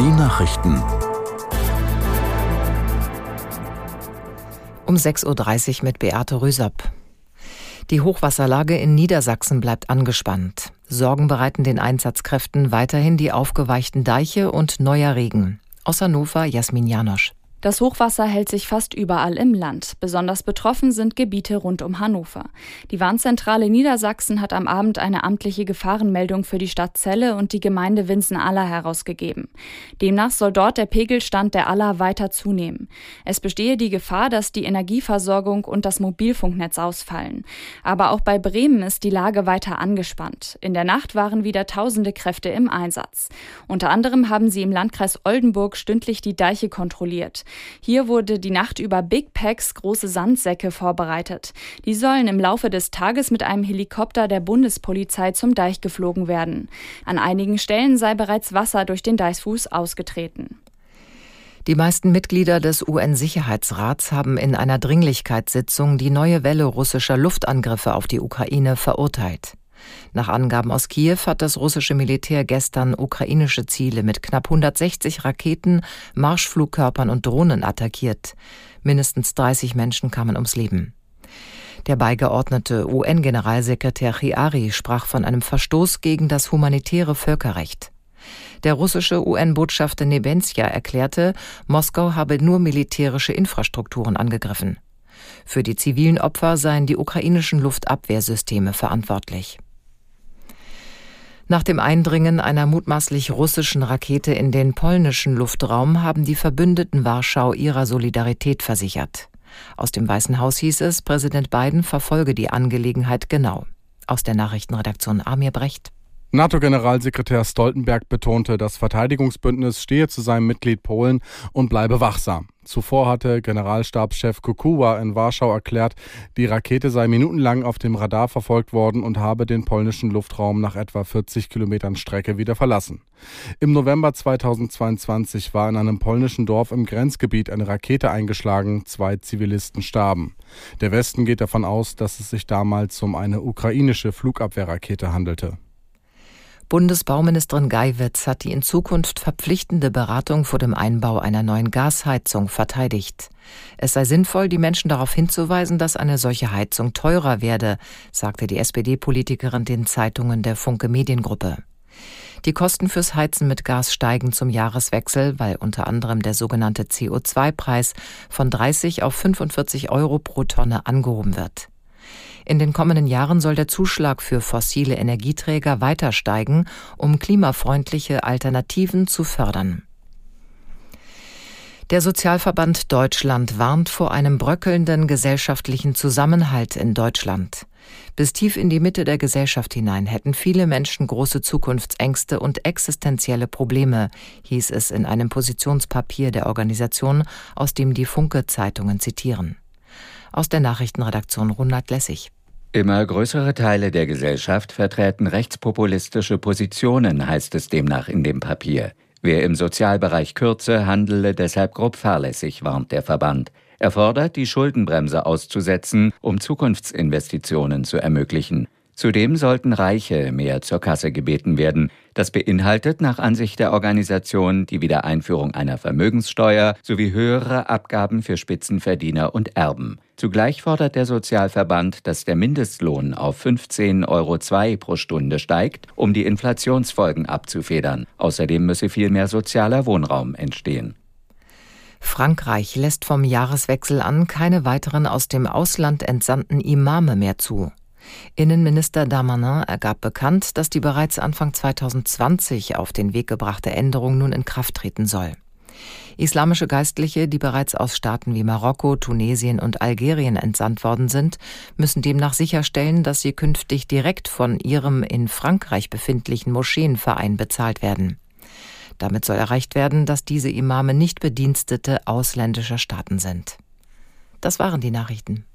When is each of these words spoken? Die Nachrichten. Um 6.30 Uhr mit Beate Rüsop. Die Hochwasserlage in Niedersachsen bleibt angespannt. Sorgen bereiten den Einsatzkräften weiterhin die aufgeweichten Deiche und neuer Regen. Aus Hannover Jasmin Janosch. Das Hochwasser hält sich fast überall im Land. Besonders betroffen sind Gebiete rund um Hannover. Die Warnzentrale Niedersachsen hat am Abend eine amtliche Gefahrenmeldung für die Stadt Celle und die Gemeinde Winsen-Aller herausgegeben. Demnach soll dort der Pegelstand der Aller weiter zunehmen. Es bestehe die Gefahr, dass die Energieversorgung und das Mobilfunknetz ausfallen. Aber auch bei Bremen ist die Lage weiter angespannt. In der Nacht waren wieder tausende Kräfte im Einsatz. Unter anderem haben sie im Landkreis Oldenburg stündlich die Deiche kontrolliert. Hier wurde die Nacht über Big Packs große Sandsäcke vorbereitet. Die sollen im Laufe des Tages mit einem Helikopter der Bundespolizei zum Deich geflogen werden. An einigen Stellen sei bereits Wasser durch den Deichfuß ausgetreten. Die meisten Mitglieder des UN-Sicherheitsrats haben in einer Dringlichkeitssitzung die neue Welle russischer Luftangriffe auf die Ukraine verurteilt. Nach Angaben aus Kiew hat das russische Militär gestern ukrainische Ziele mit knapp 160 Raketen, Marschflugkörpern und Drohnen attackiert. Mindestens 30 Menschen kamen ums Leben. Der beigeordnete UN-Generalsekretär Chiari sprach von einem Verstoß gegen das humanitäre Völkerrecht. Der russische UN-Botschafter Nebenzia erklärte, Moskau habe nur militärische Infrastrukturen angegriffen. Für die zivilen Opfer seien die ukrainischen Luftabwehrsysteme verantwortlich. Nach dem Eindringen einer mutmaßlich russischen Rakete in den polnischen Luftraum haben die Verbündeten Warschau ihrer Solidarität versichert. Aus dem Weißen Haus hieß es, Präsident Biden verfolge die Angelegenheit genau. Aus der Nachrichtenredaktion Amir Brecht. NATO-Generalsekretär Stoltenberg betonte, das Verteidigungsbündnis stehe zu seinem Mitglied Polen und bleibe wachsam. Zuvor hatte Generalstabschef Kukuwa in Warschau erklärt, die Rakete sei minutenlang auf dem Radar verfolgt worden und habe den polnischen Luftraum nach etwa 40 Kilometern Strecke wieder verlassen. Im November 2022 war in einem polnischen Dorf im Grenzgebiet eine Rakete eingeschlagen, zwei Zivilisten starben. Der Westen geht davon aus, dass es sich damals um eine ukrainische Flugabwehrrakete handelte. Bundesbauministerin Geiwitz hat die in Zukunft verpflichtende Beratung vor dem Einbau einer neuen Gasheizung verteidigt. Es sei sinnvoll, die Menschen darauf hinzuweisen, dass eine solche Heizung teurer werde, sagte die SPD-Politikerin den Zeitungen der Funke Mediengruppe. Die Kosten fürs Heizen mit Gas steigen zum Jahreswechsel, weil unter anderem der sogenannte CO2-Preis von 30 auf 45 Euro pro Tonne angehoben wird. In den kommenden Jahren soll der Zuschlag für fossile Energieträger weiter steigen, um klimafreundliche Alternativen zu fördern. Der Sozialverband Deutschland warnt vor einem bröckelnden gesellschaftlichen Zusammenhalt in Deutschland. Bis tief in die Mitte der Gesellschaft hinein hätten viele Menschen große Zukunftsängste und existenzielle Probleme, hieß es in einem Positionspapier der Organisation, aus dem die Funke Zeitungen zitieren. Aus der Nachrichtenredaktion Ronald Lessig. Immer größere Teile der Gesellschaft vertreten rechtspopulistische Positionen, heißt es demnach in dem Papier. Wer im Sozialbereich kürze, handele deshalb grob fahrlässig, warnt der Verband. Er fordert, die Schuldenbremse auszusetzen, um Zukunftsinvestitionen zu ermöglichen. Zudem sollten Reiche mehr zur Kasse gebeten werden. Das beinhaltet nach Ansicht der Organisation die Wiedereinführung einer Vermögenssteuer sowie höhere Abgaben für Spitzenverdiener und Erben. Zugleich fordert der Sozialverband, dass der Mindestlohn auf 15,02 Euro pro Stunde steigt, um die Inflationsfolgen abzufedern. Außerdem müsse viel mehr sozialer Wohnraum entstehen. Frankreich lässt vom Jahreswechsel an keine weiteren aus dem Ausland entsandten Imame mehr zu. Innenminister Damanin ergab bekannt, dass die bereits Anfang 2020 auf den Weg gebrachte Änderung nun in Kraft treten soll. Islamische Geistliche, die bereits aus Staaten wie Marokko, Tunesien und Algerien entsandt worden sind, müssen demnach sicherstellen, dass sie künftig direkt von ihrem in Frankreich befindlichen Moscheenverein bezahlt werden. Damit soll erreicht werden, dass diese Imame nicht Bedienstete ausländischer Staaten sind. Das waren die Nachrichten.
Die 0.00 0.08
Nachrichten. 0.08 0.82
Um 4.86 4.94
6.30 4.94 5.80
Uhr 5.80 5.84
mit 5.84 5.98
Beate 5.98 6.40
Rüsop. 6.40 6.72
Die 7.90 8.00
Hochwasserlage 8.00 8.78
in 8.78 8.94
Niedersachsen 8.94 9.60
bleibt 9.60 9.90
angespannt. 9.90 10.72
Sorgen 10.88 11.28
bereiten 11.28 11.64
den 11.64 11.78
Einsatzkräften 11.78 12.72
weiterhin 12.72 13.18
die 13.18 13.30
aufgeweichten 13.30 14.02
Deiche 14.02 14.50
und 14.50 14.80
neuer 14.80 15.16
Regen. 15.16 15.60
Aus 15.84 16.00
Hannover 16.00 16.46
Jasmin 16.46 16.86
Janosch. 16.86 17.34
Das 17.60 17.82
Hochwasser 17.82 18.24
hält 18.24 18.48
sich 18.48 18.66
fast 18.66 18.94
überall 18.94 19.36
im 19.36 19.52
Land. 19.52 19.92
Besonders 20.00 20.42
betroffen 20.42 20.92
sind 20.92 21.14
Gebiete 21.14 21.58
rund 21.58 21.82
um 21.82 22.00
Hannover. 22.00 22.44
Die 22.90 23.00
Warnzentrale 23.00 23.68
Niedersachsen 23.68 24.40
hat 24.40 24.54
am 24.54 24.66
Abend 24.66 24.98
eine 24.98 25.24
amtliche 25.24 25.66
Gefahrenmeldung 25.66 26.44
für 26.44 26.56
die 26.56 26.68
Stadt 26.68 26.96
Celle 26.96 27.36
und 27.36 27.52
die 27.52 27.60
Gemeinde 27.60 28.08
Winsen-Aller 28.08 28.66
herausgegeben. 28.66 29.48
Demnach 30.00 30.30
soll 30.30 30.52
dort 30.52 30.78
der 30.78 30.86
Pegelstand 30.86 31.52
der 31.54 31.68
Aller 31.68 31.98
weiter 31.98 32.30
zunehmen. 32.30 32.88
Es 33.26 33.40
bestehe 33.40 33.76
die 33.76 33.90
Gefahr, 33.90 34.30
dass 34.30 34.52
die 34.52 34.64
Energieversorgung 34.64 35.66
und 35.66 35.84
das 35.84 36.00
Mobilfunknetz 36.00 36.78
ausfallen. 36.78 37.44
Aber 37.82 38.12
auch 38.12 38.22
bei 38.22 38.38
Bremen 38.38 38.82
ist 38.82 39.04
die 39.04 39.10
Lage 39.10 39.44
weiter 39.44 39.78
angespannt. 39.78 40.56
In 40.62 40.72
der 40.72 40.84
Nacht 40.84 41.14
waren 41.14 41.44
wieder 41.44 41.66
tausende 41.66 42.14
Kräfte 42.14 42.48
im 42.48 42.70
Einsatz. 42.70 43.28
Unter 43.68 43.90
anderem 43.90 44.30
haben 44.30 44.50
sie 44.50 44.62
im 44.62 44.72
Landkreis 44.72 45.20
Oldenburg 45.24 45.76
stündlich 45.76 46.22
die 46.22 46.34
Deiche 46.34 46.70
kontrolliert. 46.70 47.44
Hier 47.80 48.08
wurde 48.08 48.38
die 48.38 48.50
Nacht 48.50 48.78
über 48.78 49.02
Big 49.02 49.34
Packs 49.34 49.74
große 49.74 50.08
Sandsäcke 50.08 50.70
vorbereitet. 50.70 51.52
Die 51.84 51.94
sollen 51.94 52.28
im 52.28 52.40
Laufe 52.40 52.70
des 52.70 52.90
Tages 52.90 53.30
mit 53.30 53.42
einem 53.42 53.62
Helikopter 53.62 54.28
der 54.28 54.40
Bundespolizei 54.40 55.32
zum 55.32 55.54
Deich 55.54 55.80
geflogen 55.80 56.28
werden. 56.28 56.68
An 57.04 57.18
einigen 57.18 57.58
Stellen 57.58 57.96
sei 57.96 58.14
bereits 58.14 58.52
Wasser 58.52 58.84
durch 58.84 59.02
den 59.02 59.16
Deichfuß 59.16 59.68
ausgetreten. 59.68 60.60
Die 61.66 61.74
meisten 61.74 62.10
Mitglieder 62.10 62.58
des 62.58 62.86
UN-Sicherheitsrats 62.86 64.12
haben 64.12 64.38
in 64.38 64.54
einer 64.54 64.78
Dringlichkeitssitzung 64.78 65.98
die 65.98 66.10
neue 66.10 66.42
Welle 66.42 66.64
russischer 66.64 67.18
Luftangriffe 67.18 67.94
auf 67.94 68.06
die 68.06 68.20
Ukraine 68.20 68.76
verurteilt. 68.76 69.56
Nach 70.12 70.28
Angaben 70.28 70.72
aus 70.72 70.88
Kiew 70.88 71.18
hat 71.26 71.42
das 71.42 71.56
russische 71.56 71.94
Militär 71.94 72.44
gestern 72.44 72.94
ukrainische 72.94 73.66
Ziele 73.66 74.02
mit 74.02 74.22
knapp 74.22 74.46
160 74.46 75.24
Raketen, 75.24 75.82
Marschflugkörpern 76.14 77.10
und 77.10 77.26
Drohnen 77.26 77.64
attackiert. 77.64 78.34
Mindestens 78.82 79.34
30 79.34 79.74
Menschen 79.74 80.10
kamen 80.10 80.36
ums 80.36 80.56
Leben. 80.56 80.94
Der 81.86 81.96
beigeordnete 81.96 82.88
UN-Generalsekretär 82.88 84.12
Chiari 84.12 84.70
sprach 84.72 85.06
von 85.06 85.24
einem 85.24 85.42
Verstoß 85.42 86.00
gegen 86.00 86.28
das 86.28 86.52
humanitäre 86.52 87.14
Völkerrecht. 87.14 87.92
Der 88.64 88.74
russische 88.74 89.26
UN-Botschafter 89.26 90.04
Nebenzia 90.04 90.66
erklärte, 90.66 91.32
Moskau 91.66 92.14
habe 92.14 92.42
nur 92.42 92.58
militärische 92.58 93.32
Infrastrukturen 93.32 94.16
angegriffen. 94.16 94.78
Für 95.46 95.62
die 95.62 95.76
zivilen 95.76 96.18
Opfer 96.18 96.56
seien 96.56 96.86
die 96.86 96.96
ukrainischen 96.96 97.60
Luftabwehrsysteme 97.60 98.72
verantwortlich. 98.72 99.58
Nach 101.50 101.64
dem 101.64 101.80
Eindringen 101.80 102.38
einer 102.38 102.64
mutmaßlich 102.64 103.32
russischen 103.32 103.82
Rakete 103.82 104.32
in 104.32 104.52
den 104.52 104.72
polnischen 104.72 105.34
Luftraum 105.34 106.00
haben 106.00 106.24
die 106.24 106.36
Verbündeten 106.36 107.04
Warschau 107.04 107.54
ihrer 107.54 107.86
Solidarität 107.86 108.62
versichert. 108.62 109.28
Aus 109.76 109.90
dem 109.90 110.06
Weißen 110.06 110.38
Haus 110.38 110.58
hieß 110.58 110.80
es, 110.82 111.02
Präsident 111.02 111.50
Biden 111.50 111.82
verfolge 111.82 112.36
die 112.36 112.50
Angelegenheit 112.50 113.28
genau. 113.28 113.66
Aus 114.06 114.22
der 114.22 114.36
Nachrichtenredaktion 114.36 115.20
Amir 115.26 115.50
Brecht. 115.50 115.90
NATO-Generalsekretär 116.32 117.44
Stoltenberg 117.44 118.08
betonte, 118.08 118.56
das 118.56 118.76
Verteidigungsbündnis 118.76 119.82
stehe 119.82 120.06
zu 120.06 120.20
seinem 120.20 120.46
Mitglied 120.46 120.84
Polen 120.84 121.22
und 121.52 121.70
bleibe 121.70 121.98
wachsam. 121.98 122.46
Zuvor 122.62 123.08
hatte 123.08 123.42
Generalstabschef 123.42 124.40
Kukuwa 124.40 125.00
in 125.00 125.16
Warschau 125.16 125.52
erklärt, 125.52 125.94
die 126.36 126.46
Rakete 126.46 126.90
sei 126.90 127.08
minutenlang 127.08 127.64
auf 127.64 127.80
dem 127.80 127.96
Radar 127.96 128.28
verfolgt 128.28 128.72
worden 128.72 129.02
und 129.02 129.18
habe 129.18 129.44
den 129.44 129.64
polnischen 129.64 130.12
Luftraum 130.12 130.60
nach 130.60 130.76
etwa 130.76 131.02
40 131.02 131.48
Kilometern 131.48 131.96
Strecke 131.96 132.38
wieder 132.38 132.54
verlassen. 132.54 133.02
Im 133.58 133.72
November 133.72 134.14
2022 134.14 135.52
war 135.52 135.68
in 135.68 135.76
einem 135.76 135.98
polnischen 135.98 136.46
Dorf 136.46 136.70
im 136.70 136.86
Grenzgebiet 136.86 137.50
eine 137.50 137.66
Rakete 137.66 138.08
eingeschlagen, 138.08 138.86
zwei 138.86 139.16
Zivilisten 139.16 139.82
starben. 139.82 140.36
Der 140.80 140.92
Westen 140.92 141.24
geht 141.24 141.40
davon 141.40 141.64
aus, 141.64 141.96
dass 141.96 142.20
es 142.20 142.30
sich 142.30 142.46
damals 142.46 143.02
um 143.02 143.16
eine 143.16 143.40
ukrainische 143.40 144.12
Flugabwehrrakete 144.12 145.12
handelte. 145.12 145.58
Bundesbauministerin 146.70 147.68
Geiwitz 147.68 148.28
hat 148.28 148.44
die 148.44 148.52
in 148.52 148.62
Zukunft 148.62 149.18
verpflichtende 149.18 149.90
Beratung 149.90 150.44
vor 150.44 150.60
dem 150.60 150.72
Einbau 150.72 151.18
einer 151.18 151.42
neuen 151.42 151.72
Gasheizung 151.72 152.46
verteidigt. 152.46 153.28
Es 153.76 153.94
sei 153.94 154.04
sinnvoll, 154.04 154.48
die 154.48 154.56
Menschen 154.56 154.88
darauf 154.88 155.12
hinzuweisen, 155.12 155.78
dass 155.78 155.96
eine 155.96 156.16
solche 156.16 156.52
Heizung 156.52 156.92
teurer 156.92 157.40
werde, 157.40 157.76
sagte 158.12 158.46
die 158.46 158.56
SPD-Politikerin 158.58 159.64
den 159.64 159.84
Zeitungen 159.84 160.42
der 160.42 160.54
Funke 160.54 160.88
Mediengruppe. 160.88 161.56
Die 162.44 162.52
Kosten 162.52 162.88
fürs 162.88 163.16
Heizen 163.16 163.48
mit 163.48 163.64
Gas 163.64 163.92
steigen 163.92 164.30
zum 164.30 164.48
Jahreswechsel, 164.48 165.40
weil 165.40 165.56
unter 165.56 165.88
anderem 165.88 166.22
der 166.22 166.34
sogenannte 166.34 166.84
CO2-Preis 166.84 167.94
von 168.28 168.48
30 168.48 169.02
auf 169.02 169.16
45 169.16 169.90
Euro 169.90 170.20
pro 170.20 170.44
Tonne 170.44 170.86
angehoben 170.86 171.34
wird. 171.34 171.68
In 172.50 172.58
den 172.58 172.72
kommenden 172.72 173.06
Jahren 173.06 173.40
soll 173.40 173.54
der 173.54 173.68
Zuschlag 173.68 174.20
für 174.20 174.40
fossile 174.40 174.96
Energieträger 174.96 175.80
weiter 175.80 176.10
steigen, 176.10 176.64
um 176.96 177.20
klimafreundliche 177.20 178.24
Alternativen 178.24 179.06
zu 179.06 179.22
fördern. 179.22 179.84
Der 181.90 182.00
Sozialverband 182.00 182.90
Deutschland 182.90 183.60
warnt 183.60 183.88
vor 183.88 184.10
einem 184.10 184.38
bröckelnden 184.38 185.06
gesellschaftlichen 185.06 185.94
Zusammenhalt 185.94 186.74
in 186.74 186.92
Deutschland. 186.92 187.66
Bis 188.16 188.32
tief 188.32 188.56
in 188.56 188.68
die 188.68 188.80
Mitte 188.80 189.04
der 189.04 189.16
Gesellschaft 189.16 189.72
hinein 189.72 190.06
hätten 190.06 190.34
viele 190.34 190.66
Menschen 190.66 191.06
große 191.06 191.42
Zukunftsängste 191.42 192.40
und 192.40 192.66
existenzielle 192.66 193.46
Probleme, 193.46 194.10
hieß 194.42 194.72
es 194.72 194.90
in 194.90 195.06
einem 195.06 195.28
Positionspapier 195.28 196.32
der 196.32 196.46
Organisation, 196.46 197.22
aus 197.54 197.74
dem 197.74 197.94
die 197.94 198.06
Funke 198.06 198.46
Zeitungen 198.46 198.98
zitieren. 198.98 199.56
Aus 200.32 200.48
der 200.48 200.58
Nachrichtenredaktion 200.58 201.50
Ronald 201.50 201.90
Lessig. 201.90 202.32
Immer 202.72 203.04
größere 203.04 203.52
Teile 203.52 203.90
der 203.90 204.06
Gesellschaft 204.06 204.70
vertreten 204.70 205.26
rechtspopulistische 205.26 206.38
Positionen, 206.38 207.26
heißt 207.26 207.56
es 207.56 207.68
demnach 207.68 208.08
in 208.08 208.22
dem 208.22 208.38
Papier. 208.38 208.92
Wer 209.22 209.42
im 209.42 209.56
Sozialbereich 209.56 210.34
kürze, 210.36 210.86
handele 210.86 211.34
deshalb 211.34 211.74
grob 211.74 211.96
fahrlässig, 211.96 212.62
warnt 212.62 212.92
der 212.92 213.02
Verband. 213.02 213.50
Er 213.80 213.90
fordert, 213.90 214.36
die 214.36 214.46
Schuldenbremse 214.46 215.26
auszusetzen, 215.26 216.12
um 216.20 216.38
Zukunftsinvestitionen 216.38 217.82
zu 217.82 217.96
ermöglichen. 217.96 218.68
Zudem 219.00 219.36
sollten 219.36 219.72
Reiche 219.72 220.30
mehr 220.30 220.60
zur 220.60 220.78
Kasse 220.78 221.10
gebeten 221.10 221.56
werden. 221.56 221.90
Das 222.12 222.30
beinhaltet 222.30 223.00
nach 223.00 223.18
Ansicht 223.18 223.58
der 223.58 223.72
Organisation 223.72 224.66
die 224.66 224.82
Wiedereinführung 224.82 225.54
einer 225.54 225.78
Vermögenssteuer 225.78 226.74
sowie 226.82 227.10
höhere 227.10 227.70
Abgaben 227.70 228.22
für 228.22 228.36
Spitzenverdiener 228.36 229.34
und 229.34 229.56
Erben. 229.56 230.00
Zugleich 230.16 230.60
fordert 230.60 230.96
der 230.96 231.06
Sozialverband, 231.06 232.06
dass 232.06 232.26
der 232.26 232.36
Mindestlohn 232.36 233.14
auf 233.14 233.42
15,02 233.42 234.06
Euro 234.06 234.76
pro 234.76 234.96
Stunde 234.96 235.38
steigt, 235.38 235.86
um 235.96 236.12
die 236.12 236.26
Inflationsfolgen 236.26 237.24
abzufedern. 237.24 238.04
Außerdem 238.18 238.66
müsse 238.66 238.90
viel 238.90 239.08
mehr 239.08 239.28
sozialer 239.28 239.86
Wohnraum 239.86 240.34
entstehen. 240.34 240.94
Frankreich 242.00 242.76
lässt 242.76 243.06
vom 243.06 243.24
Jahreswechsel 243.24 244.02
an 244.02 244.26
keine 244.26 244.66
weiteren 244.66 245.06
aus 245.06 245.28
dem 245.28 245.46
Ausland 245.46 246.02
entsandten 246.02 246.60
Imame 246.60 247.16
mehr 247.16 247.38
zu. 247.38 247.72
Innenminister 248.36 249.06
Damanin 249.06 249.62
ergab 249.64 250.00
bekannt, 250.00 250.56
dass 250.56 250.70
die 250.70 250.80
bereits 250.80 251.18
Anfang 251.18 251.52
2020 251.52 252.76
auf 252.76 252.92
den 252.92 253.12
Weg 253.12 253.26
gebrachte 253.26 253.70
Änderung 253.70 254.18
nun 254.18 254.32
in 254.32 254.44
Kraft 254.44 254.74
treten 254.74 255.06
soll. 255.06 255.32
Islamische 256.16 256.66
Geistliche, 256.66 257.28
die 257.28 257.38
bereits 257.38 257.74
aus 257.74 257.96
Staaten 257.96 258.34
wie 258.34 258.44
Marokko, 258.44 258.96
Tunesien 258.96 259.58
und 259.58 259.80
Algerien 259.80 260.36
entsandt 260.36 260.84
worden 260.84 261.08
sind, 261.08 261.38
müssen 261.76 262.02
demnach 262.02 262.34
sicherstellen, 262.34 263.02
dass 263.02 263.20
sie 263.20 263.32
künftig 263.32 263.88
direkt 263.88 264.28
von 264.28 264.58
ihrem 264.58 265.02
in 265.02 265.28
Frankreich 265.28 265.88
befindlichen 265.88 266.52
Moscheenverein 266.52 267.36
bezahlt 267.36 267.80
werden. 267.80 268.18
Damit 268.98 269.24
soll 269.24 269.36
erreicht 269.36 269.74
werden, 269.74 270.04
dass 270.04 270.24
diese 270.24 270.50
Imame 270.50 270.92
nicht 270.92 271.20
Bedienstete 271.20 272.06
ausländischer 272.06 272.76
Staaten 272.76 273.18
sind. 273.18 273.56
Das 274.42 274.58
waren 274.58 274.80
die 274.80 274.90
Nachrichten. 274.90 275.46